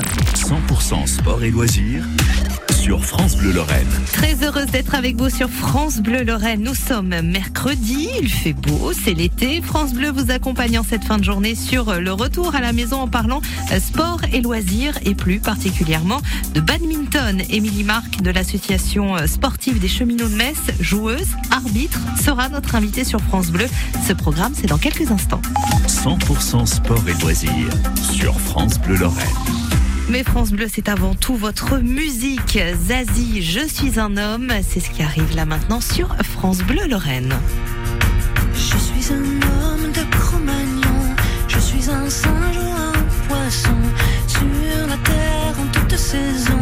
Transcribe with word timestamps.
100% 0.00 1.06
sport 1.06 1.42
et 1.42 1.50
loisirs 1.50 2.04
sur 2.70 3.04
France 3.04 3.36
Bleu 3.36 3.52
Lorraine. 3.52 3.88
Très 4.12 4.44
heureuse 4.44 4.66
d'être 4.66 4.94
avec 4.94 5.16
vous 5.16 5.30
sur 5.30 5.48
France 5.48 5.98
Bleu 5.98 6.22
Lorraine. 6.22 6.62
Nous 6.62 6.74
sommes 6.74 7.20
mercredi, 7.22 8.08
il 8.20 8.28
fait 8.28 8.52
beau, 8.52 8.92
c'est 8.92 9.14
l'été. 9.14 9.60
France 9.62 9.94
Bleu 9.94 10.10
vous 10.10 10.30
accompagne 10.30 10.78
en 10.78 10.84
cette 10.84 11.04
fin 11.04 11.18
de 11.18 11.24
journée 11.24 11.54
sur 11.54 11.94
le 11.94 12.12
retour 12.12 12.54
à 12.54 12.60
la 12.60 12.72
maison 12.72 13.00
en 13.00 13.08
parlant 13.08 13.40
sport 13.80 14.20
et 14.32 14.40
loisirs 14.40 14.98
et 15.04 15.14
plus 15.14 15.40
particulièrement 15.40 16.20
de 16.54 16.60
badminton. 16.60 17.42
Émilie 17.50 17.84
Marc 17.84 18.22
de 18.22 18.30
l'association 18.30 19.16
sportive 19.26 19.80
des 19.80 19.88
cheminots 19.88 20.28
de 20.28 20.36
Metz, 20.36 20.58
joueuse, 20.78 21.34
arbitre, 21.50 22.00
sera 22.22 22.48
notre 22.48 22.74
invitée 22.74 23.04
sur 23.04 23.20
France 23.20 23.48
Bleu. 23.48 23.66
Ce 24.06 24.12
programme, 24.12 24.52
c'est 24.54 24.68
dans 24.68 24.78
quelques 24.78 25.10
instants. 25.10 25.42
100% 25.88 26.66
sport 26.66 27.02
et 27.08 27.20
loisirs 27.22 27.72
sur 28.12 28.38
France 28.38 28.78
Bleu 28.78 28.96
Lorraine. 28.96 29.65
Mais 30.08 30.22
France 30.22 30.52
Bleu, 30.52 30.66
c'est 30.72 30.88
avant 30.88 31.14
tout 31.14 31.34
votre 31.34 31.78
musique. 31.78 32.58
Zazie, 32.86 33.42
je 33.42 33.66
suis 33.66 33.98
un 33.98 34.16
homme, 34.16 34.52
c'est 34.62 34.78
ce 34.78 34.90
qui 34.90 35.02
arrive 35.02 35.34
là 35.34 35.44
maintenant 35.46 35.80
sur 35.80 36.14
France 36.22 36.58
Bleu 36.58 36.86
Lorraine. 36.88 37.34
Je 38.54 38.76
suis 38.78 39.12
un 39.12 39.18
homme 39.18 39.90
de 39.92 40.16
Cro-Magnon, 40.16 41.14
je 41.48 41.58
suis 41.58 41.90
un 41.90 42.08
singe 42.08 42.56
ou 42.56 42.70
un 42.70 42.92
poisson, 43.28 43.76
sur 44.28 44.86
la 44.86 44.96
terre 44.98 45.54
en 45.60 45.66
toute 45.72 45.96
saison, 45.96 46.55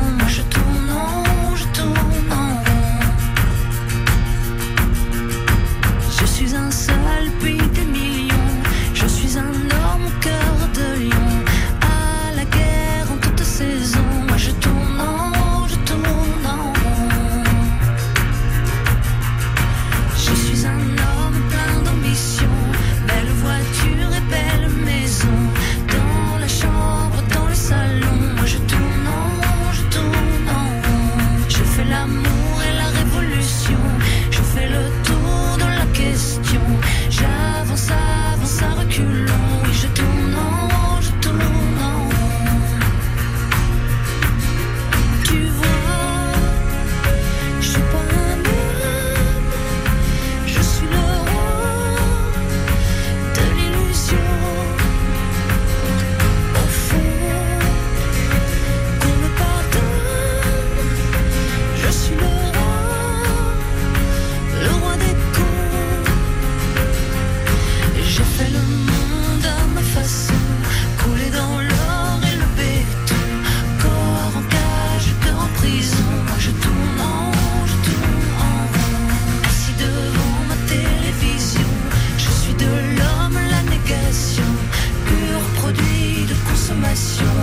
de 86.94 87.33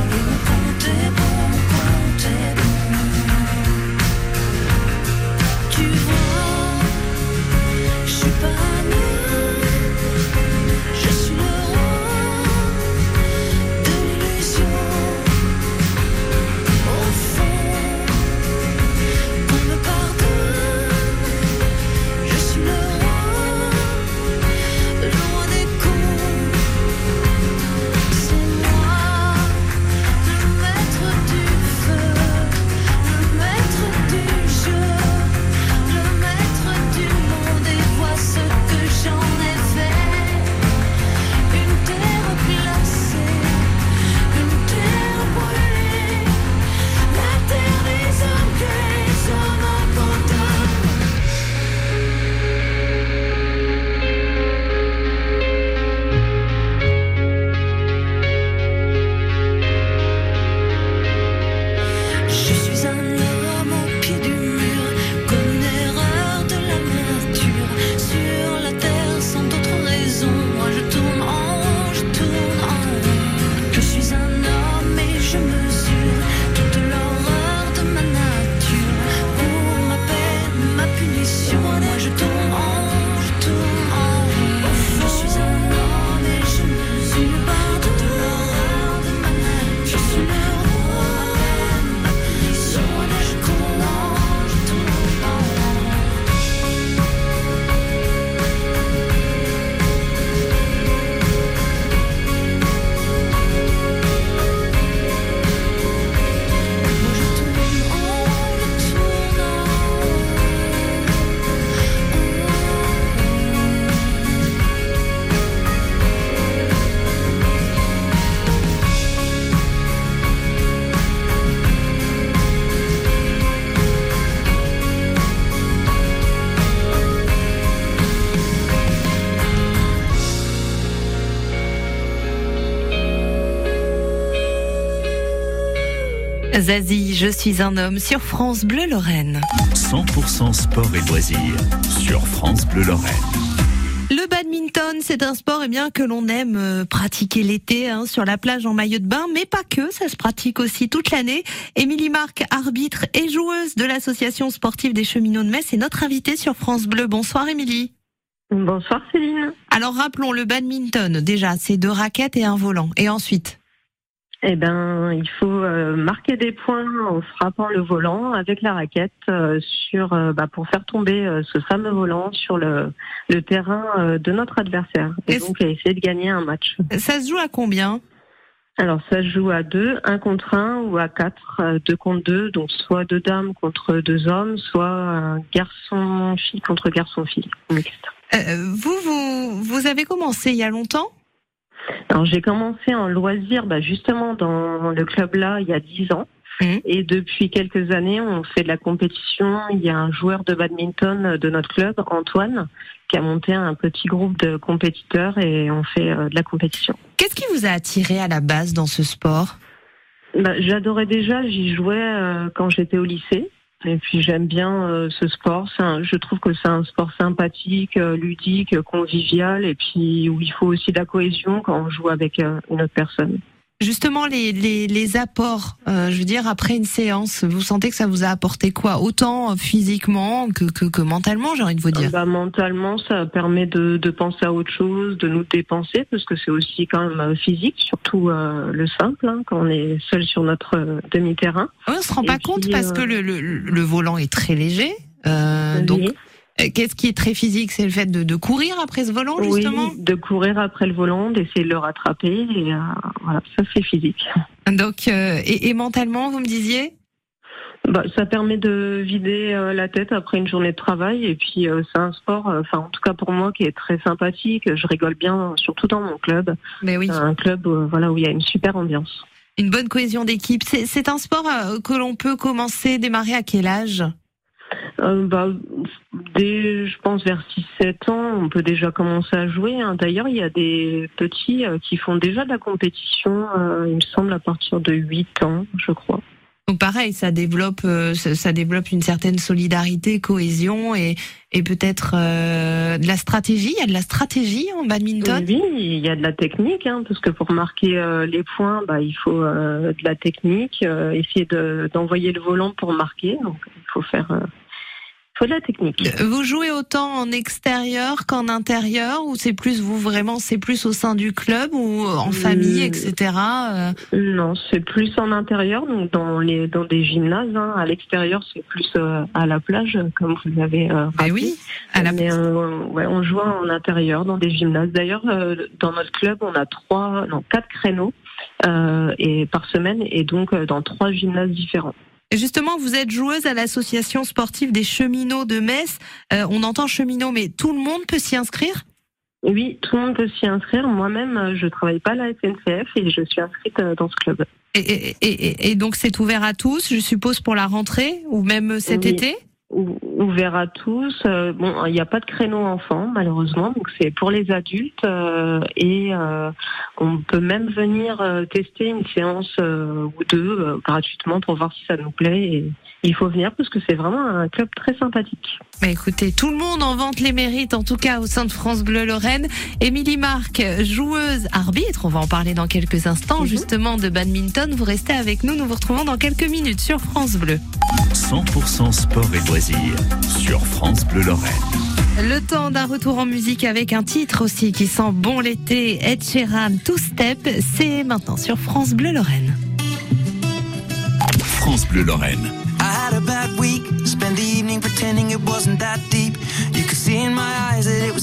Zazie, 136.60 137.14
je 137.16 137.28
suis 137.28 137.62
un 137.62 137.78
homme 137.78 137.98
sur 137.98 138.22
France 138.22 138.66
Bleu 138.66 138.86
Lorraine. 138.90 139.40
100% 139.74 140.54
sport 140.54 140.90
et 140.94 141.10
loisirs 141.10 141.38
sur 141.88 142.26
France 142.28 142.68
Bleu 142.68 142.84
Lorraine. 142.84 143.14
Le 144.10 144.28
badminton, 144.28 144.98
c'est 145.02 145.24
un 145.24 145.34
sport 145.34 145.62
eh 145.64 145.70
bien 145.70 145.90
que 145.90 146.04
l'on 146.04 146.28
aime 146.28 146.58
euh, 146.58 146.84
pratiquer 146.84 147.44
l'été 147.44 147.90
hein, 147.90 148.06
sur 148.06 148.26
la 148.26 148.38
plage 148.38 148.66
en 148.66 148.74
maillot 148.74 149.00
de 149.00 149.08
bain, 149.08 149.28
mais 149.34 149.46
pas 149.46 149.64
que, 149.64 149.94
ça 149.94 150.10
se 150.10 150.18
pratique 150.18 150.60
aussi 150.60 150.90
toute 150.90 151.12
l'année. 151.12 151.44
Émilie 151.78 152.10
Marc, 152.10 152.44
arbitre 152.52 153.06
et 153.14 153.30
joueuse 153.30 153.76
de 153.76 153.86
l'association 153.86 154.50
sportive 154.50 154.94
des 154.94 155.06
cheminots 155.06 155.44
de 155.44 155.50
Metz, 155.50 155.72
est 155.72 155.78
notre 155.78 156.04
invitée 156.04 156.36
sur 156.36 156.58
France 156.58 156.86
Bleu. 156.86 157.08
Bonsoir 157.08 157.48
Émilie. 157.48 157.94
Bonsoir 158.52 159.02
Céline. 159.14 159.54
Alors 159.70 159.96
rappelons 159.96 160.34
le 160.34 160.44
badminton, 160.44 161.22
déjà, 161.22 161.56
c'est 161.58 161.78
deux 161.78 161.90
raquettes 161.90 162.36
et 162.36 162.44
un 162.44 162.58
volant. 162.58 162.90
Et 162.98 163.08
ensuite? 163.08 163.61
Eh 164.44 164.56
ben, 164.56 165.14
il 165.14 165.30
faut 165.40 165.46
euh, 165.46 165.96
marquer 165.96 166.36
des 166.36 166.52
points 166.52 166.88
en 167.08 167.22
frappant 167.22 167.70
le 167.70 167.82
volant 167.82 168.34
avec 168.34 168.64
la 168.64 168.74
raquette 168.74 169.14
euh, 169.30 169.60
sur, 169.62 170.14
euh, 170.14 170.34
bah, 170.34 170.48
pour 170.52 170.68
faire 170.68 170.84
tomber 170.86 171.28
euh, 171.28 171.44
ce 171.44 171.60
fameux 171.60 171.92
volant 171.92 172.32
sur 172.32 172.58
le, 172.58 172.92
le 173.30 173.44
terrain 173.44 173.86
euh, 174.00 174.18
de 174.18 174.32
notre 174.32 174.58
adversaire. 174.58 175.14
Et 175.28 175.38
donc, 175.38 175.62
essayer 175.62 175.94
de 175.94 176.00
gagner 176.00 176.30
un 176.30 176.42
match. 176.42 176.76
Ça 176.98 177.22
se 177.22 177.30
joue 177.30 177.38
à 177.38 177.50
combien? 177.50 178.02
Alors, 178.78 179.00
ça 179.12 179.18
se 179.18 179.28
joue 179.28 179.52
à 179.52 179.62
deux, 179.62 180.00
un 180.06 180.18
contre 180.18 180.56
un 180.56 180.82
ou 180.82 180.98
à 180.98 181.08
quatre, 181.08 181.62
deux 181.86 181.98
contre 181.98 182.24
deux. 182.24 182.50
Donc, 182.50 182.72
soit 182.72 183.06
deux 183.06 183.20
dames 183.20 183.54
contre 183.54 183.98
deux 183.98 184.28
hommes, 184.28 184.58
soit 184.58 184.88
un 184.88 185.44
garçon-fille 185.54 186.62
contre 186.62 186.90
garçon-fille. 186.90 187.50
Vous, 188.32 188.96
vous, 189.04 189.64
vous 189.64 189.88
avez 189.88 190.06
commencé 190.06 190.50
il 190.50 190.56
y 190.56 190.64
a 190.64 190.70
longtemps? 190.70 191.10
Alors, 192.10 192.26
j'ai 192.26 192.42
commencé 192.42 192.94
en 192.94 193.08
loisir, 193.08 193.66
bah, 193.66 193.82
justement, 193.82 194.34
dans 194.34 194.92
le 194.92 195.06
club-là, 195.06 195.60
il 195.62 195.68
y 195.68 195.74
a 195.74 195.80
dix 195.80 196.12
ans. 196.12 196.28
Mhm. 196.62 196.80
Et 196.86 197.04
depuis 197.04 197.50
quelques 197.50 197.92
années, 197.92 198.22
on 198.22 198.44
fait 198.44 198.64
de 198.64 198.68
la 198.68 198.78
compétition. 198.78 199.62
Il 199.72 199.80
y 199.80 199.90
a 199.90 199.98
un 199.98 200.12
joueur 200.12 200.44
de 200.44 200.54
badminton 200.54 201.38
de 201.38 201.50
notre 201.50 201.70
club, 201.70 201.96
Antoine, 202.08 202.68
qui 203.10 203.18
a 203.18 203.22
monté 203.22 203.54
un 203.54 203.74
petit 203.74 204.08
groupe 204.08 204.38
de 204.38 204.58
compétiteurs 204.58 205.38
et 205.38 205.72
on 205.72 205.84
fait 205.84 206.12
euh, 206.12 206.30
de 206.30 206.36
la 206.36 206.44
compétition. 206.44 206.96
Qu'est-ce 207.18 207.36
qui 207.36 207.46
vous 207.54 207.66
a 207.66 207.70
attiré 207.70 208.20
à 208.20 208.28
la 208.28 208.42
base 208.42 208.74
dans 208.74 208.86
ce 208.86 209.04
sport? 209.04 209.58
Bah, 210.38 210.60
J'adorais 210.60 211.06
déjà, 211.06 211.44
j'y 211.44 211.74
jouais 211.74 212.02
euh, 212.02 212.50
quand 212.56 212.70
j'étais 212.70 212.98
au 212.98 213.06
lycée. 213.06 213.50
Et 213.84 213.98
puis 213.98 214.22
j'aime 214.22 214.46
bien 214.46 214.90
euh, 214.90 215.10
ce 215.10 215.28
sport. 215.28 215.68
Je 215.80 216.16
trouve 216.18 216.40
que 216.40 216.54
c'est 216.54 216.70
un 216.70 216.84
sport 216.84 217.12
sympathique, 217.20 217.98
euh, 217.98 218.16
ludique, 218.16 218.80
convivial, 218.82 219.66
et 219.66 219.76
puis 219.76 220.30
où 220.30 220.40
il 220.40 220.52
faut 220.52 220.68
aussi 220.68 220.92
de 220.92 221.00
la 221.00 221.06
cohésion 221.06 221.62
quand 221.62 221.86
on 221.86 221.90
joue 221.90 222.10
avec 222.10 222.40
euh, 222.40 222.60
une 222.70 222.82
autre 222.82 222.94
personne. 222.94 223.40
Justement, 223.82 224.28
les, 224.28 224.52
les, 224.52 224.86
les 224.88 225.18
apports, 225.18 225.78
euh, 225.88 226.12
je 226.12 226.18
veux 226.20 226.24
dire, 226.24 226.48
après 226.48 226.76
une 226.76 226.86
séance, 226.86 227.44
vous 227.44 227.62
sentez 227.62 227.90
que 227.90 227.96
ça 227.96 228.06
vous 228.06 228.24
a 228.24 228.28
apporté 228.28 228.72
quoi? 228.72 229.02
Autant 229.02 229.56
physiquement 229.58 230.50
que, 230.50 230.66
que, 230.66 230.86
que 230.86 231.02
mentalement, 231.02 231.56
j'ai 231.56 231.64
envie 231.64 231.76
de 231.76 231.82
vous 231.82 231.90
dire. 231.92 232.12
Bah, 232.12 232.26
mentalement, 232.26 232.98
ça 233.00 233.26
permet 233.26 233.66
de, 233.66 233.98
de 233.98 234.10
penser 234.12 234.46
à 234.46 234.54
autre 234.54 234.72
chose, 234.72 235.18
de 235.18 235.28
nous 235.28 235.44
dépenser, 235.44 236.06
parce 236.12 236.24
que 236.26 236.36
c'est 236.36 236.52
aussi 236.52 236.86
quand 236.88 237.08
même 237.10 237.20
euh, 237.20 237.36
physique, 237.36 237.76
surtout 237.78 238.30
euh, 238.30 238.72
le 238.72 238.86
simple, 238.88 239.28
hein, 239.28 239.42
quand 239.48 239.58
on 239.62 239.68
est 239.68 239.98
seul 240.10 240.24
sur 240.24 240.44
notre 240.44 240.78
euh, 240.78 241.00
demi-terrain. 241.12 241.70
Ouais, 241.88 241.96
on 241.98 242.02
se 242.02 242.14
rend 242.14 242.22
Et 242.22 242.28
pas 242.28 242.34
puis, 242.38 242.44
compte 242.44 242.70
parce 242.72 242.90
euh, 242.92 242.94
que 242.94 243.02
le, 243.02 243.22
le, 243.22 243.42
le 243.42 243.82
volant 243.82 244.18
est 244.18 244.32
très 244.32 244.54
léger. 244.56 244.92
Euh, 245.26 245.82
donc, 245.82 246.00
Oui. 246.00 246.08
euh, 246.10 246.14
qu'est-ce 246.58 246.96
qui 246.96 247.08
est 247.08 247.18
très 247.18 247.34
physique 247.34 247.72
C'est 247.72 247.86
le 247.86 247.90
fait 247.92 248.06
de, 248.06 248.24
de 248.24 248.36
courir 248.36 248.76
après 248.84 249.06
ce 249.06 249.12
volant, 249.12 249.42
justement 249.42 249.90
Oui, 249.90 250.02
de 250.02 250.16
courir 250.16 250.60
après 250.60 250.86
le 250.86 250.94
volant, 250.94 251.32
d'essayer 251.32 251.64
de 251.64 251.70
le 251.70 251.78
rattraper, 251.78 252.48
et 252.56 252.74
euh, 252.74 252.78
voilà, 253.24 253.42
ça 253.58 253.64
c'est 253.74 253.84
physique. 253.84 254.24
Donc, 254.68 255.08
euh, 255.08 255.40
et, 255.46 255.70
et 255.70 255.74
mentalement, 255.74 256.30
vous 256.30 256.40
me 256.40 256.46
disiez 256.46 256.94
Bah, 257.88 258.04
ça 258.16 258.26
permet 258.28 258.58
de 258.58 259.02
vider 259.04 259.54
euh, 259.54 259.74
la 259.74 259.88
tête 259.88 260.12
après 260.12 260.38
une 260.38 260.48
journée 260.48 260.72
de 260.72 260.76
travail, 260.76 261.26
et 261.26 261.36
puis 261.36 261.68
euh, 261.68 261.82
c'est 261.92 262.00
un 262.00 262.12
sport, 262.12 262.48
euh, 262.48 262.62
enfin 262.62 262.78
en 262.80 262.90
tout 262.90 263.02
cas 263.02 263.14
pour 263.14 263.32
moi, 263.32 263.52
qui 263.52 263.64
est 263.64 263.76
très 263.76 264.00
sympathique. 264.00 264.64
Je 264.74 264.88
rigole 264.88 265.16
bien, 265.16 265.54
surtout 265.58 265.88
dans 265.88 266.02
mon 266.02 266.18
club, 266.18 266.56
Mais 266.84 266.98
oui. 266.98 267.10
Un 267.10 267.34
club 267.34 267.66
euh, 267.66 267.88
voilà 267.90 268.12
où 268.12 268.18
il 268.18 268.24
y 268.24 268.28
a 268.28 268.32
une 268.32 268.42
super 268.42 268.76
ambiance. 268.76 269.24
Une 269.58 269.70
bonne 269.70 269.90
cohésion 269.90 270.24
d'équipe. 270.24 270.64
C'est 270.64 271.10
un 271.10 271.18
sport 271.18 271.46
euh, 271.48 271.80
que 271.80 271.94
l'on 271.94 272.16
peut 272.16 272.36
commencer, 272.38 273.00
démarrer 273.00 273.34
à 273.34 273.44
quel 273.44 273.68
âge 273.68 274.04
Euh, 275.02 275.26
bah, 275.26 275.48
dès, 276.36 276.86
je 276.86 276.98
pense, 277.02 277.24
vers 277.24 277.44
6-7 277.82 278.12
ans, 278.12 278.38
on 278.44 278.50
peut 278.50 278.62
déjà 278.62 278.92
commencer 278.92 279.36
à 279.36 279.48
jouer. 279.48 279.82
hein. 279.82 279.96
D'ailleurs, 279.96 280.28
il 280.28 280.36
y 280.36 280.44
a 280.44 280.50
des 280.50 281.10
petits 281.18 281.66
euh, 281.66 281.80
qui 281.80 281.98
font 281.98 282.18
déjà 282.18 282.44
de 282.46 282.50
la 282.50 282.60
compétition, 282.60 283.48
euh, 283.58 283.88
il 283.90 283.96
me 283.96 284.02
semble, 284.02 284.32
à 284.32 284.40
partir 284.40 284.80
de 284.80 284.94
8 284.94 285.44
ans, 285.44 285.66
je 285.78 285.92
crois. 285.92 286.22
Donc 286.68 286.80
pareil, 286.80 287.12
ça 287.12 287.32
développe, 287.32 287.82
ça, 288.14 288.54
développe 288.54 288.92
une 288.92 289.02
certaine 289.02 289.40
solidarité, 289.40 290.22
cohésion 290.22 290.96
et, 290.96 291.16
et 291.52 291.64
peut-être 291.64 292.12
de 292.16 293.06
la 293.08 293.18
stratégie. 293.18 293.74
Il 293.76 293.80
y 293.80 293.84
a 293.84 293.88
de 293.88 293.92
la 293.92 294.02
stratégie 294.02 294.68
en 294.78 294.86
badminton? 294.86 295.44
Oui, 295.46 295.60
il 295.76 296.06
y 296.06 296.08
a 296.08 296.16
de 296.16 296.22
la 296.22 296.32
technique, 296.32 296.88
hein, 296.88 297.04
parce 297.06 297.20
que 297.20 297.30
pour 297.30 297.52
marquer 297.52 298.02
les 298.26 298.44
points, 298.56 298.84
bah, 298.88 299.02
il 299.02 299.12
faut 299.14 299.42
de 299.42 300.04
la 300.04 300.16
technique, 300.16 300.82
essayer 300.84 301.46
de- 301.46 301.90
d'envoyer 301.94 302.32
le 302.32 302.40
volant 302.40 302.72
pour 302.78 302.94
marquer. 302.94 303.38
Donc, 303.44 303.58
il 303.76 303.84
faut 303.92 304.04
faire... 304.04 304.32
euh, 305.42 305.46
il 305.46 305.46
faut 305.46 305.46
de 305.46 305.52
la 305.52 305.62
technique. 305.62 306.22
Vous 306.22 306.44
jouez 306.44 306.72
autant 306.72 307.14
en 307.14 307.32
extérieur 307.32 308.26
qu'en 308.28 308.48
intérieur 308.48 309.26
ou 309.26 309.36
c'est 309.36 309.54
plus 309.54 309.82
vous 309.82 309.98
vraiment, 309.98 310.40
c'est 310.40 310.58
plus 310.58 310.86
au 310.86 310.94
sein 310.94 311.16
du 311.16 311.34
club 311.34 311.70
ou 311.74 312.06
en 312.06 312.32
famille, 312.32 312.82
Euh, 312.84 312.86
etc. 312.86 313.32
euh, 313.74 313.92
Non, 314.14 314.54
c'est 314.70 314.80
plus 314.80 315.12
en 315.18 315.32
intérieur, 315.32 315.86
donc 315.88 316.12
dans 316.12 316.40
les 316.40 316.68
dans 316.68 316.86
des 316.86 317.04
gymnases. 317.04 317.56
hein. 317.56 317.74
À 317.76 317.86
l'extérieur, 317.86 318.44
c'est 318.54 318.64
plus 318.66 318.90
euh, 318.96 319.24
à 319.34 319.46
la 319.46 319.60
plage, 319.60 319.98
comme 320.16 320.36
vous 320.44 320.52
l'avez 320.56 320.90
euh, 320.92 321.08
Ben 321.18 321.32
oui, 321.32 321.56
à 321.94 322.04
la 322.04 322.12
Mais 322.12 322.32
euh, 322.32 322.84
ouais, 322.86 323.06
on 323.08 323.24
joue 323.24 323.40
en 323.40 323.70
intérieur 323.70 324.26
dans 324.26 324.38
des 324.38 324.50
gymnases. 324.52 324.90
D'ailleurs, 324.90 325.24
euh, 325.28 325.56
dans 325.80 325.92
notre 325.94 326.12
club, 326.12 326.38
on 326.42 326.54
a 326.54 326.66
trois, 326.66 327.26
non 327.28 327.44
quatre 327.50 327.68
créneaux 327.68 328.14
euh, 328.66 329.14
et 329.18 329.46
par 329.46 329.66
semaine, 329.66 330.04
et 330.06 330.24
donc 330.24 330.54
euh, 330.54 330.66
dans 330.66 330.82
trois 330.82 331.12
gymnases 331.12 331.50
différents. 331.52 331.96
Justement, 332.34 332.78
vous 332.78 332.96
êtes 332.96 333.12
joueuse 333.12 333.46
à 333.46 333.54
l'association 333.54 334.24
sportive 334.24 334.72
des 334.72 334.84
cheminots 334.84 335.46
de 335.46 335.60
Metz. 335.60 335.98
Euh, 336.32 336.46
on 336.50 336.64
entend 336.64 336.88
cheminots, 336.88 337.32
mais 337.32 337.50
tout 337.50 337.74
le 337.74 337.80
monde 337.80 338.06
peut 338.08 338.20
s'y 338.20 338.36
inscrire? 338.36 338.86
Oui, 339.44 339.80
tout 339.82 339.96
le 339.98 340.02
monde 340.04 340.16
peut 340.16 340.30
s'y 340.40 340.46
inscrire. 340.48 340.88
Moi-même, 340.88 341.56
je 341.56 341.68
travaille 341.68 342.00
pas 342.00 342.12
à 342.12 342.16
la 342.16 342.30
SNCF 342.30 342.88
et 342.96 343.10
je 343.10 343.22
suis 343.26 343.42
inscrite 343.42 343.80
euh, 343.80 343.96
dans 343.96 344.08
ce 344.10 344.16
club. 344.16 344.46
et, 344.76 344.80
et, 344.80 345.16
et, 345.22 345.72
et 345.72 345.76
donc 345.76 345.96
c'est 345.96 346.20
ouvert 346.20 346.44
à 346.44 346.54
tous, 346.54 346.94
je 346.94 347.00
suppose, 347.00 347.42
pour 347.42 347.56
la 347.56 347.68
rentrée 347.68 348.22
ou 348.28 348.44
même 348.44 348.80
cet 348.80 349.04
Oui. 349.04 349.12
été? 349.12 349.36
Ouvert 349.72 350.54
à 350.56 350.68
tous. 350.68 351.24
Euh, 351.26 351.54
bon, 351.54 351.86
il 351.86 351.94
n'y 351.94 352.02
a 352.02 352.06
pas 352.06 352.20
de 352.20 352.26
créneau 352.26 352.58
enfant, 352.58 353.08
malheureusement, 353.08 353.72
donc 353.72 353.88
c'est 353.98 354.12
pour 354.12 354.30
les 354.30 354.52
adultes 354.52 355.06
euh, 355.06 355.62
et 355.78 356.14
euh, 356.14 356.52
on 356.98 357.20
peut 357.20 357.40
même 357.40 357.70
venir 357.70 358.20
euh, 358.20 358.44
tester 358.46 358.90
une 358.90 359.06
séance 359.16 359.56
euh, 359.62 360.08
ou 360.08 360.24
deux 360.26 360.60
euh, 360.60 360.78
gratuitement 360.84 361.40
pour 361.40 361.56
voir 361.56 361.72
si 361.72 361.86
ça 361.86 361.96
nous 361.96 362.12
plaît. 362.12 362.44
Et 362.44 362.72
il 363.04 363.16
faut 363.16 363.30
venir 363.30 363.52
parce 363.58 363.70
que 363.70 363.80
c'est 363.88 363.96
vraiment 363.96 364.26
un 364.26 364.48
club 364.48 364.70
très 364.76 364.96
sympathique. 364.98 365.58
Bah 365.82 365.88
écoutez, 365.88 366.32
tout 366.32 366.50
le 366.52 366.58
monde 366.58 366.84
en 366.84 366.96
vante 366.96 367.20
les 367.20 367.32
mérites, 367.34 367.74
en 367.74 367.84
tout 367.84 367.98
cas 367.98 368.20
au 368.20 368.28
sein 368.28 368.46
de 368.46 368.52
France 368.52 368.84
Bleu 368.84 369.06
Lorraine. 369.06 369.48
Émilie 369.80 370.18
Marc, 370.18 370.62
joueuse, 370.84 371.48
arbitre, 371.52 372.06
on 372.06 372.10
va 372.10 372.20
en 372.20 372.28
parler 372.28 372.54
dans 372.54 372.68
quelques 372.68 373.08
instants, 373.08 373.42
Mhm. 373.42 373.48
justement 373.48 373.98
de 373.98 374.10
badminton. 374.10 374.72
Vous 374.76 374.84
restez 374.84 375.14
avec 375.14 375.44
nous, 375.44 375.56
nous 375.56 375.66
vous 375.66 375.74
retrouvons 375.74 376.04
dans 376.04 376.18
quelques 376.18 376.48
minutes 376.48 376.80
sur 376.82 377.00
France 377.00 377.38
Bleu. 377.38 377.60
100% 378.14 378.92
sport 378.92 379.30
et 379.34 379.48
loisirs 379.48 379.78
sur 380.38 380.64
France 380.66 381.06
Bleu 381.06 381.24
Lorraine. 381.24 381.52
Le 382.22 382.40
temps 382.40 382.70
d'un 382.72 382.86
retour 382.86 383.18
en 383.18 383.26
musique 383.26 383.64
avec 383.64 383.94
un 383.94 384.04
titre 384.04 384.44
aussi 384.44 384.72
qui 384.74 384.86
sent 384.86 385.12
bon 385.14 385.40
l'été, 385.40 385.98
Ed 386.06 386.24
Sheeran, 386.24 386.78
Two 386.84 386.98
Step, 386.98 387.50
c'est 387.76 388.04
maintenant 388.04 388.38
sur 388.38 388.60
France 388.60 388.92
Bleu 388.94 389.12
Lorraine. 389.14 389.56
France 391.44 391.88
Bleu 391.88 392.04
Lorraine. 392.04 392.52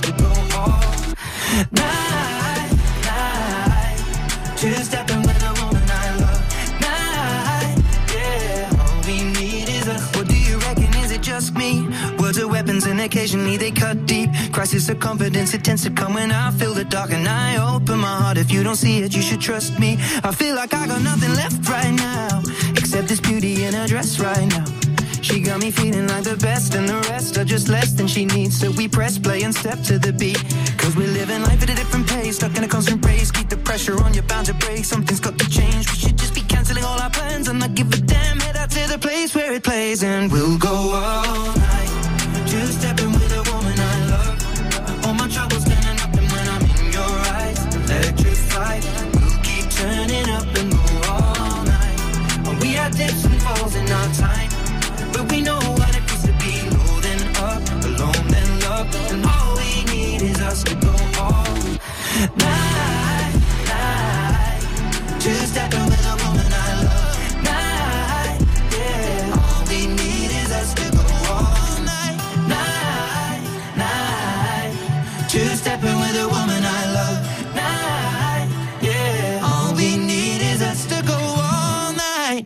to 0.00 0.12
go 0.12 0.30
all 0.56 0.80
night, 1.72 2.70
night. 3.08 3.98
A 4.60 5.52
woman 5.60 5.86
I 5.90 6.16
love, 6.22 6.42
night, 6.80 7.76
yeah. 8.14 8.82
All 8.82 9.00
we 9.06 9.24
need 9.38 9.68
is. 9.68 9.86
What 10.16 10.28
do 10.28 10.36
you 10.36 10.58
reckon? 10.58 10.92
Is 11.02 11.12
it 11.12 11.22
just 11.22 11.54
me? 11.54 11.86
Well, 12.18 12.32
occasionally 13.08 13.56
they 13.56 13.70
cut 13.70 14.06
deep. 14.06 14.30
Crisis 14.52 14.88
of 14.88 15.00
confidence, 15.00 15.54
it 15.54 15.64
tends 15.64 15.82
to 15.84 15.90
come 15.90 16.14
when 16.14 16.30
I 16.30 16.50
feel 16.50 16.74
the 16.74 16.84
dark 16.84 17.10
and 17.10 17.26
I 17.26 17.56
open 17.74 17.98
my 17.98 18.16
heart. 18.22 18.36
If 18.36 18.52
you 18.52 18.62
don't 18.62 18.76
see 18.76 18.98
it, 19.02 19.14
you 19.16 19.22
should 19.22 19.40
trust 19.40 19.78
me. 19.78 19.96
I 20.22 20.32
feel 20.32 20.54
like 20.54 20.74
I 20.74 20.86
got 20.86 21.02
nothing 21.02 21.34
left 21.34 21.68
right 21.68 21.92
now, 21.92 22.42
except 22.76 23.08
this 23.08 23.20
beauty 23.20 23.64
in 23.64 23.72
her 23.74 23.86
dress 23.86 24.20
right 24.20 24.46
now. 24.46 24.77
She 25.22 25.40
got 25.40 25.60
me 25.60 25.70
feeling 25.70 26.06
like 26.06 26.24
the 26.24 26.36
best, 26.36 26.74
and 26.74 26.88
the 26.88 26.98
rest 27.10 27.36
are 27.38 27.44
just 27.44 27.68
less 27.68 27.92
than 27.92 28.06
she 28.06 28.24
needs. 28.24 28.58
So 28.58 28.70
we 28.70 28.88
press 28.88 29.18
play 29.18 29.42
and 29.42 29.54
step 29.54 29.82
to 29.84 29.98
the 29.98 30.12
beat. 30.12 30.42
Cause 30.78 30.96
we're 30.96 31.12
living 31.20 31.42
life 31.42 31.62
at 31.62 31.70
a 31.70 31.74
different 31.74 32.08
pace, 32.08 32.36
stuck 32.36 32.56
in 32.56 32.64
a 32.64 32.68
constant 32.68 33.04
race. 33.04 33.30
Keep 33.30 33.48
the 33.48 33.56
pressure 33.56 34.00
on, 34.02 34.14
you're 34.14 34.22
bound 34.24 34.46
to 34.46 34.54
break. 34.54 34.84
Something's 34.84 35.20
got 35.20 35.38
to 35.38 35.48
change. 35.50 35.90
We 35.90 35.98
should 35.98 36.18
just 36.18 36.34
be 36.34 36.42
canceling 36.42 36.84
all 36.84 36.98
our 37.00 37.10
plans 37.10 37.48
and 37.48 37.58
not 37.58 37.74
give 37.74 37.92
a 37.92 37.96
damn. 37.96 38.38
Head 38.40 38.56
out 38.56 38.70
to 38.70 38.88
the 38.88 38.98
place 38.98 39.34
where 39.34 39.52
it 39.52 39.64
plays, 39.64 40.02
and 40.02 40.30
we'll 40.30 40.58
go 40.58 40.74
all 40.74 41.56
night. 41.56 42.46
Two 42.46 42.66
stepping 42.66 43.17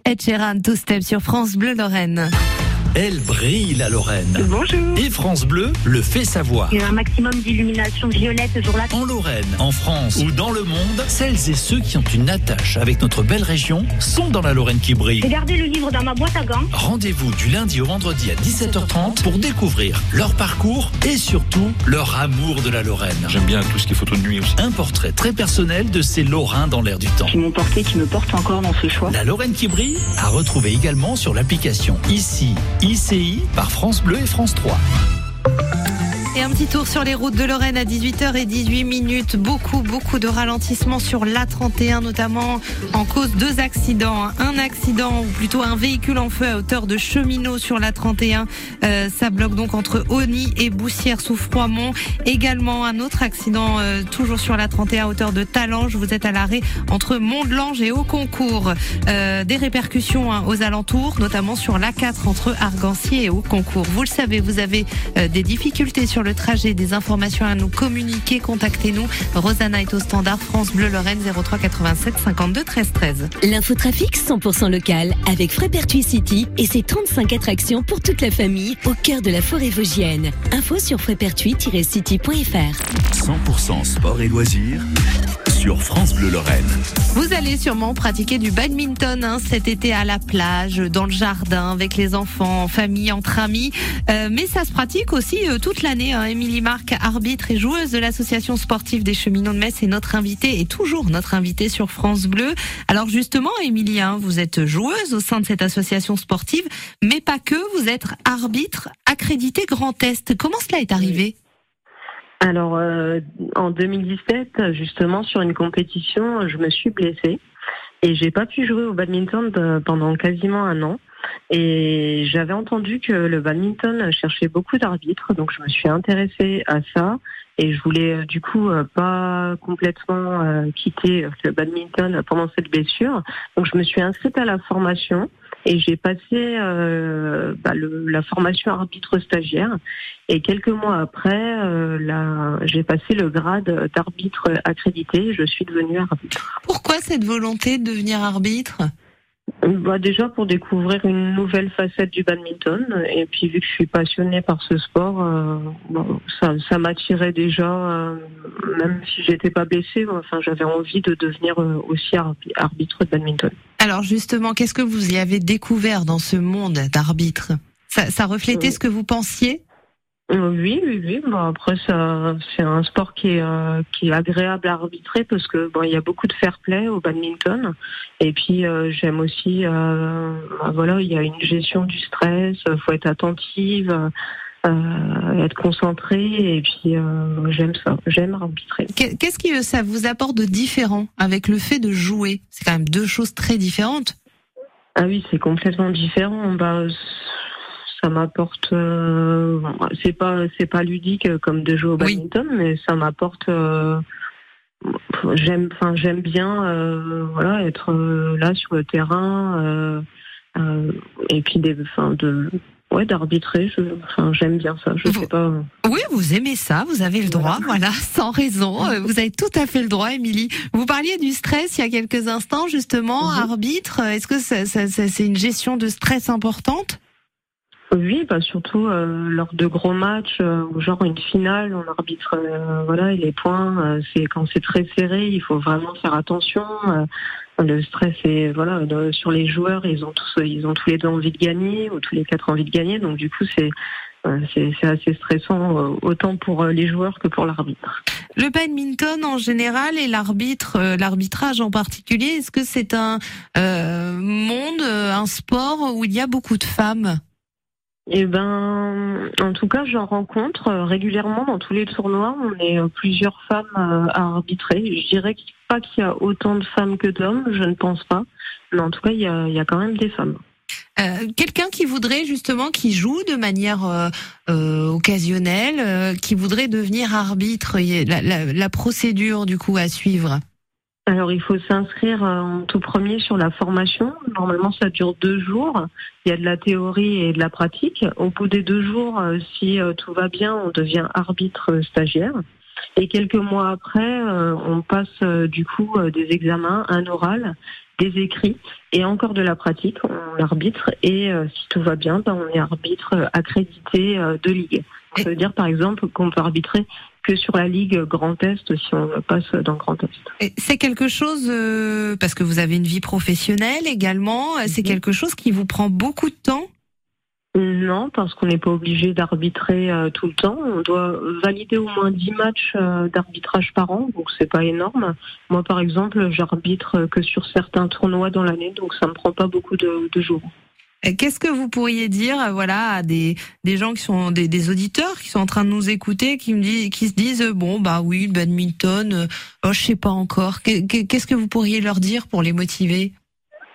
Ed 0.04 0.21
Sheeran, 0.21 0.61
Two 0.62 0.76
Step 0.76 1.02
sur 1.02 1.21
France 1.21 1.56
Bleu 1.56 1.75
Lorraine. 1.75 2.30
Elle 2.95 3.21
brille 3.21 3.75
la 3.75 3.89
Lorraine. 3.89 4.47
Bonjour. 4.51 4.99
Et 4.99 5.09
France 5.09 5.47
Bleu 5.47 5.73
le 5.85 6.03
fait 6.03 6.27
savoir. 6.27 6.69
Il 6.73 6.79
y 6.79 6.83
a 6.83 6.89
un 6.89 6.93
maximum 6.93 7.33
d'illumination 7.33 8.09
violette 8.09 8.51
ce 8.55 8.61
jour-là. 8.61 8.85
En 8.93 9.07
Lorraine, 9.07 9.47
en 9.59 9.71
France 9.71 10.19
ou 10.19 10.31
dans 10.31 10.51
le 10.51 10.63
monde, 10.63 11.03
celles 11.09 11.49
et 11.49 11.55
ceux 11.55 11.81
qui 11.81 11.97
ont 11.97 12.05
une 12.13 12.29
attache 12.29 12.77
avec 12.77 13.01
notre 13.01 13.23
belle 13.23 13.45
région 13.45 13.87
sont 13.99 14.29
dans 14.29 14.43
la 14.43 14.53
Lorraine 14.53 14.79
qui 14.79 14.93
brille. 14.93 15.21
J'ai 15.23 15.31
gardé 15.31 15.57
le 15.57 15.65
livre 15.65 15.91
dans 15.91 16.03
ma 16.03 16.13
boîte 16.13 16.37
à 16.37 16.45
gants. 16.45 16.65
Rendez-vous 16.71 17.33
du 17.35 17.49
lundi 17.49 17.81
au 17.81 17.87
vendredi 17.87 18.31
à 18.31 18.35
17h30 18.35 19.23
pour 19.23 19.39
découvrir 19.39 19.99
leur 20.13 20.35
parcours 20.35 20.93
et 21.07 21.17
surtout 21.17 21.73
leur 21.87 22.21
amour 22.21 22.61
de 22.61 22.69
la 22.69 22.83
Lorraine. 22.83 23.17
J'aime 23.29 23.45
bien 23.45 23.63
tout 23.63 23.79
ce 23.79 23.87
qui 23.87 23.95
est 23.95 23.97
photo 23.97 24.17
de 24.17 24.21
nuit 24.21 24.41
aussi. 24.41 24.55
Un 24.59 24.71
portrait 24.71 25.13
très 25.13 25.33
personnel 25.33 25.91
de 25.91 26.03
ces 26.03 26.25
Lorrains 26.25 26.69
dans 26.69 26.83
l'air 26.83 26.99
du 26.99 27.07
temps. 27.07 27.25
qui 27.25 27.39
m'ont 27.39 27.53
porté, 27.53 27.85
qui 27.85 27.97
me 27.97 28.05
portent 28.05 28.35
encore 28.35 28.61
dans 28.61 28.75
ce 28.75 28.89
choix. 28.89 29.11
La 29.11 29.25
Lorraine 29.25 29.53
qui 29.55 29.69
brille 29.69 29.97
à 30.19 30.29
retrouver 30.29 30.75
également 30.75 31.17
sur 31.17 31.33
l'application 31.33 31.97
ICI, 32.11 32.55
ICI 32.83 33.43
par 33.55 33.71
France 33.71 34.03
Bleu 34.03 34.19
et 34.19 34.27
France 34.27 34.55
3. 34.57 34.77
Et 36.35 36.41
un 36.41 36.49
petit 36.49 36.67
tour 36.67 36.89
sur 36.89 37.05
les 37.05 37.15
routes 37.15 37.37
de 37.37 37.45
Lorraine 37.45 37.77
à 37.77 37.85
18h18 37.85 38.87
minutes. 38.87 39.37
Beaucoup, 39.37 39.83
beaucoup 39.83 40.19
de 40.19 40.29
ralentissements 40.29 40.99
sur 40.99 41.27
l'A31, 41.27 42.01
notamment 42.01 42.59
en 42.95 43.05
cause 43.05 43.33
deux 43.33 43.61
accidents. 43.61 44.29
Un 44.39 44.57
accident, 44.57 45.21
ou 45.21 45.27
plutôt 45.27 45.61
un 45.62 45.77
véhicule 45.77 46.17
en 46.17 46.31
feu 46.31 46.47
à 46.47 46.57
hauteur 46.57 46.87
de 46.87 46.97
cheminot 46.97 47.59
sur 47.59 47.79
l'A31. 47.79 48.47
Euh, 48.83 49.11
ça 49.15 49.29
bloque 49.29 49.55
donc 49.55 49.75
entre 49.75 50.07
Oni 50.09 50.55
et 50.57 50.71
Boussière 50.71 51.21
sous 51.21 51.37
Froidmont. 51.37 51.93
Également 52.25 52.87
un 52.87 52.99
autre 53.01 53.23
accident, 53.23 53.79
euh, 53.81 54.03
toujours 54.03 54.41
sur 54.41 54.57
l'A31 54.57 55.01
à 55.01 55.09
hauteur 55.09 55.33
de 55.33 55.45
Talange. 55.45 55.97
Vous 55.97 56.15
êtes 56.15 56.25
à 56.25 56.33
l'arrêt 56.33 56.62
entre 56.91 57.19
Mont-de-Lange 57.19 57.83
et 57.83 57.93
Haut-Concours. 57.93 58.73
Euh, 59.07 59.45
des 59.45 59.57
répercussions 59.57 60.33
hein, 60.33 60.45
aux 60.47 60.62
alentours, 60.62 61.21
notamment 61.21 61.57
sur 61.57 61.79
l'A4 61.79 62.27
entre 62.27 62.57
Argancier 62.59 63.25
et 63.25 63.29
Haut-Concours. 63.29 63.85
Vous 63.85 64.01
le 64.01 64.09
savez, 64.09 64.41
vous 64.41 64.61
avez 64.61 64.87
euh, 65.19 65.29
des 65.29 65.43
difficultés 65.43 66.07
sur 66.07 66.22
le 66.23 66.35
trajet, 66.35 66.75
des 66.75 66.93
informations 66.93 67.47
à 67.47 67.55
nous 67.55 67.69
communiquer, 67.69 68.41
contactez-nous. 68.41 69.07
Rosanna 69.35 69.83
est 69.83 69.95
au 69.95 70.00
standard 70.00 70.38
France 70.38 70.73
Bleu 70.73 70.88
Lorraine 70.88 71.21
03 71.21 71.59
87 71.59 72.14
52 72.19 72.64
13 72.64 72.93
13. 72.93 73.29
L'infotrafic 73.43 74.17
100% 74.17 74.71
local 74.71 75.14
avec 75.26 75.52
Frépertuis 75.52 76.02
City 76.02 76.49
et 76.59 76.67
ses 76.67 76.83
35 76.83 77.33
attractions 77.33 77.83
pour 77.83 78.00
toute 78.00 78.21
la 78.21 78.31
famille 78.31 78.76
au 78.85 78.95
cœur 79.02 79.23
de 79.23 79.31
la 79.31 79.43
forêt 79.43 79.71
vosgienne. 79.71 80.31
Info 80.52 80.79
sur 80.79 80.99
frépertuis-city.fr. 80.99 82.83
100% 83.14 83.85
sport 83.85 84.21
et 84.21 84.29
loisirs 84.29 84.83
sur 85.62 85.81
France 85.81 86.12
Bleu 86.14 86.28
Lorraine. 86.28 86.66
Vous 87.14 87.33
allez 87.33 87.57
sûrement 87.57 87.95
pratiquer 87.95 88.38
du 88.38 88.50
badminton 88.50 89.23
hein, 89.23 89.38
cet 89.38 89.69
été 89.69 89.92
à 89.92 90.04
la 90.04 90.19
plage, 90.19 90.78
dans 90.78 91.04
le 91.04 91.12
jardin, 91.12 91.71
avec 91.71 91.97
les 91.97 92.16
enfants, 92.16 92.64
en 92.64 92.66
famille, 92.66 93.12
entre 93.12 93.38
amis. 93.38 93.71
Euh, 94.11 94.28
mais 94.28 94.49
ça 94.49 94.64
se 94.64 94.73
pratique 94.73 95.12
aussi 95.12 95.49
euh, 95.49 95.61
toute 95.61 95.83
l'année. 95.83 96.14
Hein. 96.14 96.25
Émilie 96.25 96.62
Marc, 96.62 96.97
arbitre 97.00 97.52
et 97.52 97.59
joueuse 97.59 97.92
de 97.92 97.99
l'association 97.99 98.57
sportive 98.57 99.04
des 99.04 99.14
cheminots 99.14 99.52
de 99.52 99.59
Metz, 99.59 99.85
est 99.85 99.87
notre 99.87 100.16
invitée 100.16 100.59
et 100.59 100.66
toujours 100.66 101.09
notre 101.09 101.35
invitée 101.35 101.69
sur 101.69 101.92
France 101.92 102.23
Bleu. 102.26 102.57
Alors 102.88 103.09
justement, 103.09 103.52
Émilie, 103.62 104.00
hein, 104.00 104.19
vous 104.21 104.40
êtes 104.40 104.66
joueuse 104.66 105.14
au 105.14 105.21
sein 105.21 105.38
de 105.38 105.47
cette 105.47 105.62
association 105.62 106.16
sportive, 106.16 106.64
mais 107.04 107.21
pas 107.21 107.38
que. 107.38 107.54
Vous 107.78 107.88
êtes 107.88 108.07
arbitre 108.25 108.88
accrédité 109.07 109.64
Grand 109.69 110.02
Est. 110.02 110.37
Comment 110.37 110.59
cela 110.66 110.81
est 110.81 110.90
arrivé? 110.90 111.37
Alors, 112.45 112.77
euh, 112.77 113.21
en 113.55 113.71
2017, 113.71 114.73
justement, 114.73 115.23
sur 115.23 115.43
une 115.43 115.55
compétition, 115.55 116.49
je 116.49 116.59
me 116.59 116.71
suis 116.71 116.91
blessée 116.91 117.39
et 118.03 118.17
j'ai 118.17 118.33
pas 118.33 118.47
pu 118.47 118.67
jouer 118.67 118.83
au 118.83 118.93
badminton 118.95 119.51
de- 119.51 119.79
pendant 119.79 120.17
quasiment 120.17 120.65
un 120.65 120.83
an. 120.83 120.99
Et 121.51 122.25
j'avais 122.27 122.53
entendu 122.53 122.99
que 122.99 123.13
le 123.13 123.41
badminton 123.41 124.11
cherchait 124.11 124.49
beaucoup 124.49 124.77
d'arbitres, 124.77 125.35
donc 125.35 125.53
je 125.53 125.63
me 125.63 125.69
suis 125.69 125.89
intéressée 125.89 126.65
à 126.67 126.81
ça. 126.97 127.21
Et 127.59 127.73
je 127.73 127.81
voulais 127.83 128.13
euh, 128.15 128.25
du 128.25 128.41
coup 128.41 128.71
euh, 128.71 128.83
pas 128.93 129.55
complètement 129.61 130.41
euh, 130.43 130.71
quitter 130.75 131.29
le 131.45 131.53
badminton 131.53 132.23
pendant 132.27 132.49
cette 132.57 132.73
blessure. 132.73 133.23
Donc 133.57 133.67
je 133.73 133.79
me 133.79 133.85
suis 133.85 134.01
inscrite 134.03 134.37
à 134.37 134.45
la 134.45 134.59
formation 134.59 135.31
et 135.66 135.78
j'ai 135.78 135.97
passé 135.97 136.19
euh, 136.33 137.54
bah, 137.62 137.73
le- 137.75 138.07
la 138.09 138.23
formation 138.23 138.73
arbitre 138.73 139.19
stagiaire. 139.19 139.76
Et 140.28 140.40
quelques 140.40 140.69
mois 140.69 140.99
après, 141.00 141.35
euh, 141.64 142.59
j'ai 142.66 142.83
passé 142.83 143.14
le 143.14 143.28
grade 143.28 143.90
d'arbitre 143.95 144.45
accrédité. 144.64 145.35
Je 145.35 145.45
suis 145.45 145.64
devenue 145.64 145.99
arbitre. 145.99 146.61
Pourquoi 146.64 146.97
cette 147.00 147.25
volonté 147.25 147.78
de 147.78 147.85
devenir 147.85 148.21
arbitre? 148.21 148.78
Bah, 149.67 149.99
déjà 149.99 150.29
pour 150.29 150.47
découvrir 150.47 151.05
une 151.05 151.35
nouvelle 151.35 151.71
facette 151.71 152.11
du 152.11 152.23
badminton. 152.23 153.05
Et 153.15 153.27
puis 153.27 153.49
vu 153.49 153.61
que 153.61 153.67
je 153.67 153.73
suis 153.73 153.87
passionnée 153.87 154.41
par 154.41 154.61
ce 154.63 154.77
sport, 154.79 155.21
euh, 155.23 155.59
bon, 155.91 156.21
ça, 156.41 156.55
ça 156.69 156.79
m'attirait 156.79 157.33
déjà, 157.33 157.69
euh, 157.73 158.17
même 158.79 159.01
si 159.05 159.23
j'étais 159.25 159.51
pas 159.51 159.65
blessée. 159.65 160.07
Enfin, 160.11 160.41
j'avais 160.41 160.65
envie 160.65 161.01
de 161.01 161.15
devenir 161.19 161.61
euh, 161.61 161.81
aussi 161.89 162.17
arbi- 162.17 162.53
arbitre 162.57 162.99
de 163.01 163.07
badminton. 163.11 163.51
Alors 163.79 164.03
justement, 164.03 164.53
qu'est-ce 164.53 164.75
que 164.75 164.83
vous 164.83 165.13
y 165.13 165.17
avez 165.19 165.39
découvert 165.41 166.05
dans 166.05 166.19
ce 166.21 166.37
monde 166.37 166.79
d'arbitre 166.93 167.53
ça, 167.89 168.07
ça 168.11 168.25
reflétait 168.27 168.69
Euh. 168.69 168.71
ce 168.71 168.79
que 168.79 168.89
vous 168.89 169.05
pensiez? 169.05 169.63
Oui, 170.31 170.81
oui, 170.83 171.02
oui. 171.05 171.21
Bon, 171.26 171.37
après, 171.37 171.75
ça, 171.87 172.35
c'est 172.57 172.62
un 172.62 172.83
sport 172.85 173.12
qui 173.12 173.31
est, 173.37 173.43
euh, 173.43 173.83
qui 173.93 174.09
est 174.09 174.12
agréable 174.12 174.67
à 174.69 174.73
arbitrer 174.75 175.25
parce 175.25 175.47
que 175.47 175.69
bon, 175.69 175.83
il 175.83 175.91
y 175.91 175.97
a 175.97 176.00
beaucoup 176.00 176.26
de 176.26 176.33
fair 176.33 176.59
play 176.61 176.88
au 176.88 177.00
badminton. 177.00 177.75
Et 178.21 178.33
puis, 178.33 178.64
euh, 178.64 178.91
j'aime 178.91 179.21
aussi, 179.21 179.67
euh, 179.67 180.33
bah, 180.62 180.71
voilà, 180.75 181.00
il 181.02 181.12
y 181.12 181.19
a 181.19 181.23
une 181.23 181.38
gestion 181.41 181.85
du 181.85 181.99
stress. 181.99 182.57
euh, 182.69 182.76
Faut 182.79 182.93
être 182.93 183.07
attentive, 183.07 183.91
euh, 184.67 185.45
être 185.45 185.55
concentré. 185.57 186.25
Et 186.57 186.62
puis, 186.62 186.97
euh, 186.97 187.50
j'aime 187.50 187.75
ça. 187.85 187.99
J'aime 188.07 188.33
arbitrer. 188.35 188.87
Qu'est- 188.97 189.19
Qu'est-ce 189.19 189.38
qui 189.38 189.62
ça 189.62 189.83
vous 189.83 190.07
apporte 190.07 190.37
de 190.37 190.45
différent 190.45 191.09
avec 191.19 191.47
le 191.49 191.59
fait 191.59 191.79
de 191.79 191.91
jouer? 191.93 192.41
C'est 192.49 192.64
quand 192.64 192.73
même 192.73 192.88
deux 192.88 193.07
choses 193.07 193.35
très 193.35 193.59
différentes. 193.59 194.14
Ah 194.95 195.02
oui, 195.05 195.25
c'est 195.31 195.38
complètement 195.38 195.91
différent. 195.91 196.52
Bah, 196.55 196.85
ça 198.02 198.09
m'apporte. 198.11 198.73
euh, 198.73 199.61
c'est 200.03 200.13
pas, 200.13 200.45
c'est 200.59 200.67
pas 200.67 200.83
ludique 200.83 201.29
comme 201.39 201.63
de 201.63 201.77
jouer 201.77 201.91
au 201.91 201.97
Oui. 201.99 202.17
badminton, 202.17 202.47
mais 202.57 202.77
ça 202.87 202.95
m'apporte. 202.95 203.49
euh, 203.49 204.01
j'aime, 205.35 205.69
enfin, 205.73 205.95
j'aime 205.95 206.21
bien, 206.21 206.65
euh, 206.65 207.25
voilà, 207.33 207.63
être 207.65 207.93
euh, 207.93 208.37
là 208.39 208.55
sur 208.55 208.75
le 208.75 208.85
terrain, 208.85 210.03
et 211.31 211.43
puis 211.43 211.59
des, 211.61 211.77
enfin, 211.83 212.15
de, 212.19 212.51
ouais, 212.91 213.07
d'arbitrer. 213.07 213.71
Enfin, 214.05 214.33
j'aime 214.33 214.59
bien 214.59 214.77
ça. 214.85 214.93
Je 214.97 215.09
Vous- 215.09 215.21
sais 215.21 215.27
pas. 215.27 215.51
Oui, 215.89 216.01
vous 216.11 216.35
aimez 216.35 216.57
ça, 216.57 216.85
vous 216.89 217.03
avez 217.03 217.23
le 217.23 217.29
droit, 217.31 217.59
voilà, 217.65 217.91
sans 217.93 218.31
raison. 218.33 218.79
Vous 219.03 219.19
avez 219.19 219.31
tout 219.31 219.51
à 219.55 219.67
fait 219.67 219.83
le 219.83 219.89
droit, 219.89 220.13
Émilie. 220.13 220.49
Vous 220.73 220.85
parliez 220.85 221.17
du 221.19 221.31
stress 221.31 221.79
il 221.79 221.83
y 221.83 221.85
a 221.85 221.91
quelques 221.91 222.29
instants, 222.29 222.67
justement, 222.69 223.31
Mhm. 223.31 223.51
arbitre. 223.51 224.01
Est-ce 224.01 224.27
que 224.27 224.39
ça- 224.39 224.67
ça- 224.67 224.89
ça- 224.89 225.09
c'est 225.09 225.27
une 225.27 225.37
gestion 225.37 225.77
de 225.77 225.87
stress 225.89 226.29
importante? 226.29 226.99
Oui, 227.95 228.25
bah 228.27 228.41
surtout 228.41 228.87
euh, 228.87 229.29
lors 229.29 229.53
de 229.53 229.67
gros 229.67 229.93
matchs, 229.93 230.39
euh, 230.41 230.65
genre 230.81 231.05
une 231.05 231.19
finale, 231.19 231.75
on 231.75 231.87
arbitre, 231.91 232.35
euh, 232.39 232.85
voilà, 232.87 233.13
et 233.13 233.19
les 233.19 233.33
points, 233.33 233.77
euh, 233.85 234.01
c'est 234.15 234.25
quand 234.25 234.47
c'est 234.51 234.63
très 234.63 234.87
serré, 234.97 235.29
il 235.29 235.43
faut 235.43 235.59
vraiment 235.59 235.95
faire 235.97 236.15
attention. 236.15 236.65
euh, 236.89 237.05
le 237.59 237.83
stress 237.83 238.15
est 238.25 238.51
voilà 238.53 238.81
sur 239.13 239.31
les 239.31 239.47
joueurs, 239.47 239.85
ils 239.85 240.07
ont 240.07 240.13
tous, 240.13 240.43
ils 240.43 240.67
ont 240.67 240.73
tous 240.73 240.89
les 240.89 240.97
deux 240.97 241.09
envie 241.09 241.33
de 241.33 241.37
gagner 241.37 241.91
ou 241.91 242.01
tous 242.01 242.15
les 242.15 242.25
quatre 242.25 242.49
envie 242.49 242.65
de 242.65 242.71
gagner, 242.71 242.99
donc 242.99 243.19
du 243.19 243.29
coup 243.29 243.45
c'est 243.55 243.69
euh, 244.27 244.41
c'est 244.55 244.87
assez 244.87 245.13
stressant 245.15 245.97
autant 246.01 246.37
pour 246.39 246.65
les 246.65 246.87
joueurs 246.87 247.19
que 247.19 247.29
pour 247.29 247.45
l'arbitre. 247.45 248.03
Le 248.37 248.49
badminton 248.49 249.23
en 249.25 249.37
général 249.37 249.99
et 249.99 250.09
l'arbitre, 250.09 250.97
l'arbitrage 250.99 251.61
en 251.61 251.71
particulier, 251.71 252.39
est-ce 252.39 252.51
que 252.51 252.65
c'est 252.65 252.95
un 252.95 253.19
euh, 253.59 254.13
monde, 254.13 254.81
un 254.81 255.27
sport 255.27 255.95
où 255.95 256.07
il 256.07 256.13
y 256.13 256.21
a 256.21 256.27
beaucoup 256.27 256.57
de 256.57 256.65
femmes? 256.65 257.19
Eh 258.14 258.26
ben, 258.26 259.31
en 259.40 259.52
tout 259.54 259.69
cas, 259.69 259.85
j'en 259.87 260.04
rencontre 260.04 260.69
euh, 260.69 260.85
régulièrement 260.85 261.47
dans 261.47 261.59
tous 261.59 261.73
les 261.73 261.87
tournois. 261.87 262.37
On 262.42 262.52
est 262.62 262.78
euh, 262.78 262.88
plusieurs 262.88 263.40
femmes 263.49 263.64
euh, 263.78 264.07
à 264.12 264.21
arbitrer. 264.35 264.83
Je 264.85 265.09
dirais 265.09 265.35
pas 265.66 265.81
qu'il 265.81 266.04
y 266.04 266.07
a 266.07 266.14
autant 266.23 266.57
de 266.57 266.64
femmes 266.76 266.99
que 266.99 267.09
d'hommes, 267.09 267.45
je 267.50 267.62
ne 267.62 267.75
pense 267.75 268.04
pas. 268.04 268.23
Mais 268.71 268.81
en 268.81 268.90
tout 268.90 269.00
cas, 269.00 269.12
il 269.12 269.21
y 269.21 269.26
a, 269.26 269.64
quand 269.64 269.78
même 269.78 269.97
des 269.97 270.11
femmes. 270.11 270.37
Quelqu'un 271.37 271.69
qui 271.73 271.85
voudrait 271.87 272.25
justement, 272.26 272.71
qui 272.71 272.92
joue 272.92 273.23
de 273.28 273.35
manière 273.37 273.81
occasionnelle, 274.49 276.16
qui 276.19 276.35
voudrait 276.35 276.69
devenir 276.69 277.14
arbitre, 277.14 277.78
la, 277.78 278.23
la- 278.23 278.52
la 278.52 278.69
procédure 278.69 279.47
du 279.47 279.59
coup 279.59 279.76
à 279.76 279.88
suivre? 279.88 280.38
Alors, 281.04 281.32
il 281.32 281.40
faut 281.40 281.59
s'inscrire 281.59 282.23
euh, 282.23 282.40
en 282.40 282.61
tout 282.62 282.78
premier 282.78 283.18
sur 283.18 283.37
la 283.37 283.50
formation. 283.50 284.14
Normalement, 284.37 284.71
ça 284.71 284.88
dure 284.88 285.14
deux 285.21 285.40
jours. 285.40 285.87
Il 286.25 286.28
y 286.28 286.32
a 286.32 286.37
de 286.37 286.44
la 286.44 286.56
théorie 286.56 287.25
et 287.25 287.32
de 287.32 287.40
la 287.40 287.50
pratique. 287.50 288.04
Au 288.16 288.30
bout 288.30 288.47
des 288.47 288.62
deux 288.62 288.82
jours, 288.82 289.18
euh, 289.18 289.38
si 289.59 289.80
euh, 289.80 289.94
tout 289.94 290.12
va 290.12 290.28
bien, 290.28 290.54
on 290.54 290.71
devient 290.71 291.09
arbitre 291.12 291.80
stagiaire. 291.80 292.35
Et 292.97 293.09
quelques 293.09 293.35
mois 293.35 293.71
après, 293.71 294.23
on 294.23 294.82
passe 294.82 295.23
du 295.23 295.64
coup 295.64 295.97
des 296.12 296.26
examens, 296.30 296.85
un 296.88 297.06
oral, 297.06 297.54
des 297.99 298.21
écrits 298.21 298.56
et 298.92 299.04
encore 299.04 299.35
de 299.35 299.40
la 299.40 299.54
pratique. 299.54 299.99
On 300.02 300.42
arbitre 300.42 300.90
et 301.02 301.30
si 301.54 301.68
tout 301.68 301.80
va 301.80 301.94
bien, 301.94 302.18
ben, 302.18 302.35
on 302.35 302.52
est 302.52 302.59
arbitre 302.59 303.30
accrédité 303.32 304.16
de 304.16 304.50
ligue. 304.50 304.82
Ça 305.16 305.30
veut 305.30 305.37
dire 305.37 305.52
par 305.52 305.66
exemple 305.66 306.09
qu'on 306.09 306.30
peut 306.30 306.40
arbitrer 306.40 306.87
que 307.23 307.37
sur 307.37 307.57
la 307.57 307.69
ligue 307.69 308.00
Grand 308.02 308.43
Est 308.43 308.75
si 308.76 308.95
on 308.95 309.21
passe 309.23 309.50
dans 309.52 309.75
Grand 309.76 309.97
Est. 310.02 310.52
C'est 310.59 310.79
quelque 310.79 311.09
chose 311.09 311.47
euh, 311.49 312.17
parce 312.17 312.35
que 312.35 312.43
vous 312.43 312.59
avez 312.59 312.76
une 312.76 312.83
vie 312.85 313.00
professionnelle 313.00 313.87
également. 313.87 314.59
euh, 314.59 314.62
C'est 314.67 314.83
Mhm. 314.83 314.88
quelque 314.88 315.12
chose 315.12 315.35
qui 315.35 315.50
vous 315.50 315.64
prend 315.67 315.88
beaucoup 315.88 316.31
de 316.31 316.35
temps? 316.35 316.67
Non, 317.55 318.09
parce 318.09 318.33
qu'on 318.35 318.47
n'est 318.47 318.57
pas 318.57 318.71
obligé 318.71 319.12
d'arbitrer 319.12 319.91
euh, 319.91 320.09
tout 320.09 320.26
le 320.26 320.33
temps. 320.33 320.57
On 320.59 320.81
doit 320.81 321.21
valider 321.45 321.76
au 321.76 321.87
moins 321.87 322.11
10 322.11 322.31
matchs 322.31 322.73
euh, 322.76 323.09
d'arbitrage 323.09 323.73
par 323.75 323.91
an, 323.91 324.09
donc 324.17 324.31
c'est 324.38 324.50
pas 324.50 324.64
énorme. 324.64 325.14
Moi, 325.50 325.62
par 325.62 325.79
exemple, 325.79 326.31
j'arbitre 326.31 327.05
que 327.11 327.21
sur 327.21 327.45
certains 327.47 327.88
tournois 327.88 328.31
dans 328.31 328.43
l'année, 328.43 328.73
donc 328.75 328.95
ça 328.95 329.07
me 329.07 329.12
prend 329.12 329.33
pas 329.33 329.47
beaucoup 329.49 329.76
de, 329.76 330.09
de 330.11 330.21
jours. 330.23 330.41
Qu'est-ce 331.02 331.40
que 331.40 331.49
vous 331.49 331.68
pourriez 331.68 332.09
dire, 332.09 332.38
euh, 332.40 332.52
voilà, 332.52 332.90
à 332.90 333.02
des 333.02 333.35
des 333.64 333.76
gens 333.76 333.92
qui 333.92 334.02
sont 334.02 334.30
des, 334.30 334.47
des 334.47 334.71
auditeurs 334.71 335.18
qui 335.21 335.30
sont 335.30 335.40
en 335.40 335.47
train 335.47 335.64
de 335.64 335.71
nous 335.71 335.90
écouter, 335.90 336.38
qui 336.38 336.54
me 336.54 336.61
disent, 336.62 336.90
qui 336.90 337.09
se 337.09 337.14
disent 337.14 337.42
euh, 337.42 337.52
bon 337.52 337.80
bah 337.80 338.02
oui, 338.02 338.26
le 338.28 338.32
badminton, 338.32 339.12
euh, 339.12 339.26
oh, 339.66 339.73
je 339.73 339.80
sais 339.80 339.97
pas 339.97 340.11
encore. 340.11 340.62
Qu'est- 340.62 340.87
qu'est- 340.87 341.06
Qu'est-ce 341.06 341.26
que 341.26 341.35
vous 341.35 341.49
pourriez 341.49 341.80
leur 341.80 341.99
dire 341.99 342.28
pour 342.28 342.40
les 342.42 342.52
motiver? 342.52 343.12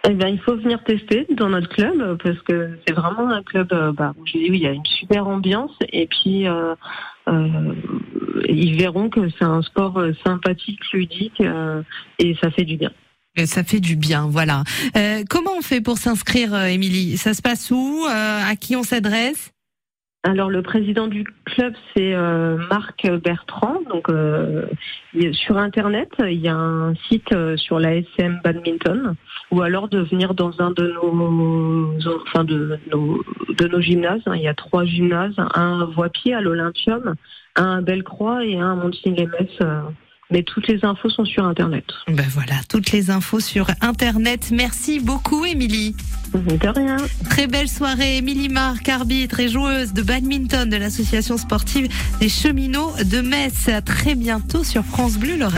Eh 0.09 0.13
bien, 0.13 0.29
il 0.29 0.39
faut 0.39 0.55
venir 0.55 0.81
tester 0.85 1.27
dans 1.31 1.49
notre 1.49 1.67
club 1.67 2.17
parce 2.23 2.39
que 2.43 2.77
c'est 2.87 2.93
vraiment 2.93 3.29
un 3.29 3.43
club 3.43 3.67
bah, 3.97 4.13
où 4.17 4.25
j'ai 4.25 4.39
dit, 4.39 4.49
oui, 4.51 4.59
il 4.59 4.63
y 4.63 4.67
a 4.67 4.71
une 4.71 4.85
super 4.85 5.27
ambiance 5.27 5.75
et 5.91 6.07
puis 6.07 6.47
euh, 6.47 6.75
euh, 7.27 7.73
ils 8.47 8.77
verront 8.77 9.09
que 9.09 9.27
c'est 9.37 9.43
un 9.43 9.61
sport 9.63 10.01
sympathique, 10.25 10.79
ludique 10.93 11.41
euh, 11.41 11.81
et 12.19 12.37
ça 12.41 12.51
fait 12.51 12.63
du 12.63 12.77
bien. 12.77 12.91
Euh, 13.39 13.45
Ça 13.45 13.63
fait 13.63 13.79
du 13.79 13.95
bien, 13.95 14.27
voilà. 14.29 14.63
Euh, 14.95 15.23
comment 15.29 15.51
on 15.57 15.61
fait 15.61 15.81
pour 15.81 15.97
s'inscrire, 15.97 16.53
euh, 16.53 16.65
Émilie? 16.65 17.17
Ça 17.17 17.33
se 17.33 17.41
passe 17.41 17.71
où? 17.71 18.05
À 18.07 18.55
qui 18.55 18.75
on 18.75 18.83
s'adresse? 18.83 19.51
Alors 20.23 20.49
le 20.49 20.61
président 20.61 21.07
du 21.07 21.23
club 21.45 21.73
c'est 21.95 22.13
Marc 22.69 23.09
Bertrand. 23.23 23.79
Donc 23.89 24.07
sur 25.33 25.57
internet 25.57 26.09
il 26.19 26.41
y 26.41 26.49
a 26.49 26.55
un 26.55 26.95
site 27.07 27.33
sur 27.55 27.79
la 27.79 27.95
SM 27.95 28.41
Badminton 28.43 29.15
ou 29.51 29.61
alors 29.61 29.87
de 29.87 29.99
venir 29.99 30.33
dans 30.33 30.59
un 30.59 30.71
de 30.71 30.91
nos 30.91 31.93
enfin 32.25 32.43
de 32.43 32.77
nos 32.91 33.23
de 33.57 33.67
nos 33.67 33.79
gymnases. 33.81 34.21
Il 34.35 34.41
y 34.41 34.47
a 34.49 34.53
trois 34.53 34.83
gymnases, 34.85 35.35
un 35.37 35.81
à 35.81 35.85
Voipied 35.85 36.33
à 36.33 36.41
l'Olympium, 36.41 37.15
un 37.55 37.77
à 37.77 37.81
Bellecroix 37.81 38.43
et 38.43 38.57
un 38.59 38.71
à 38.73 38.75
Montigny-les-Metz. 38.75 39.51
euh, 39.61 39.81
Mais 40.29 40.43
toutes 40.43 40.67
les 40.67 40.83
infos 40.83 41.09
sont 41.09 41.23
sur 41.23 41.45
internet. 41.45 41.85
Ben 42.09 42.25
voilà, 42.29 42.55
toutes 42.67 42.91
les 42.91 43.09
infos 43.11 43.39
sur 43.39 43.67
Internet. 43.79 44.49
Merci 44.51 44.99
beaucoup, 44.99 45.45
Émilie. 45.45 45.95
De 46.33 46.67
rien. 46.67 46.97
Très 47.29 47.47
belle 47.47 47.69
soirée, 47.69 48.17
Émilie 48.17 48.49
Marc, 48.49 48.89
arbitre 48.89 49.39
et 49.39 49.47
joueuse 49.47 49.93
de 49.93 50.01
badminton 50.01 50.69
de 50.69 50.75
l'association 50.75 51.37
sportive 51.37 51.87
des 52.19 52.27
cheminots 52.27 52.91
de 53.05 53.21
Metz. 53.21 53.69
À 53.69 53.81
très 53.81 54.15
bientôt 54.15 54.65
sur 54.65 54.83
France 54.83 55.17
Bleu 55.17 55.37
Lorraine. 55.37 55.55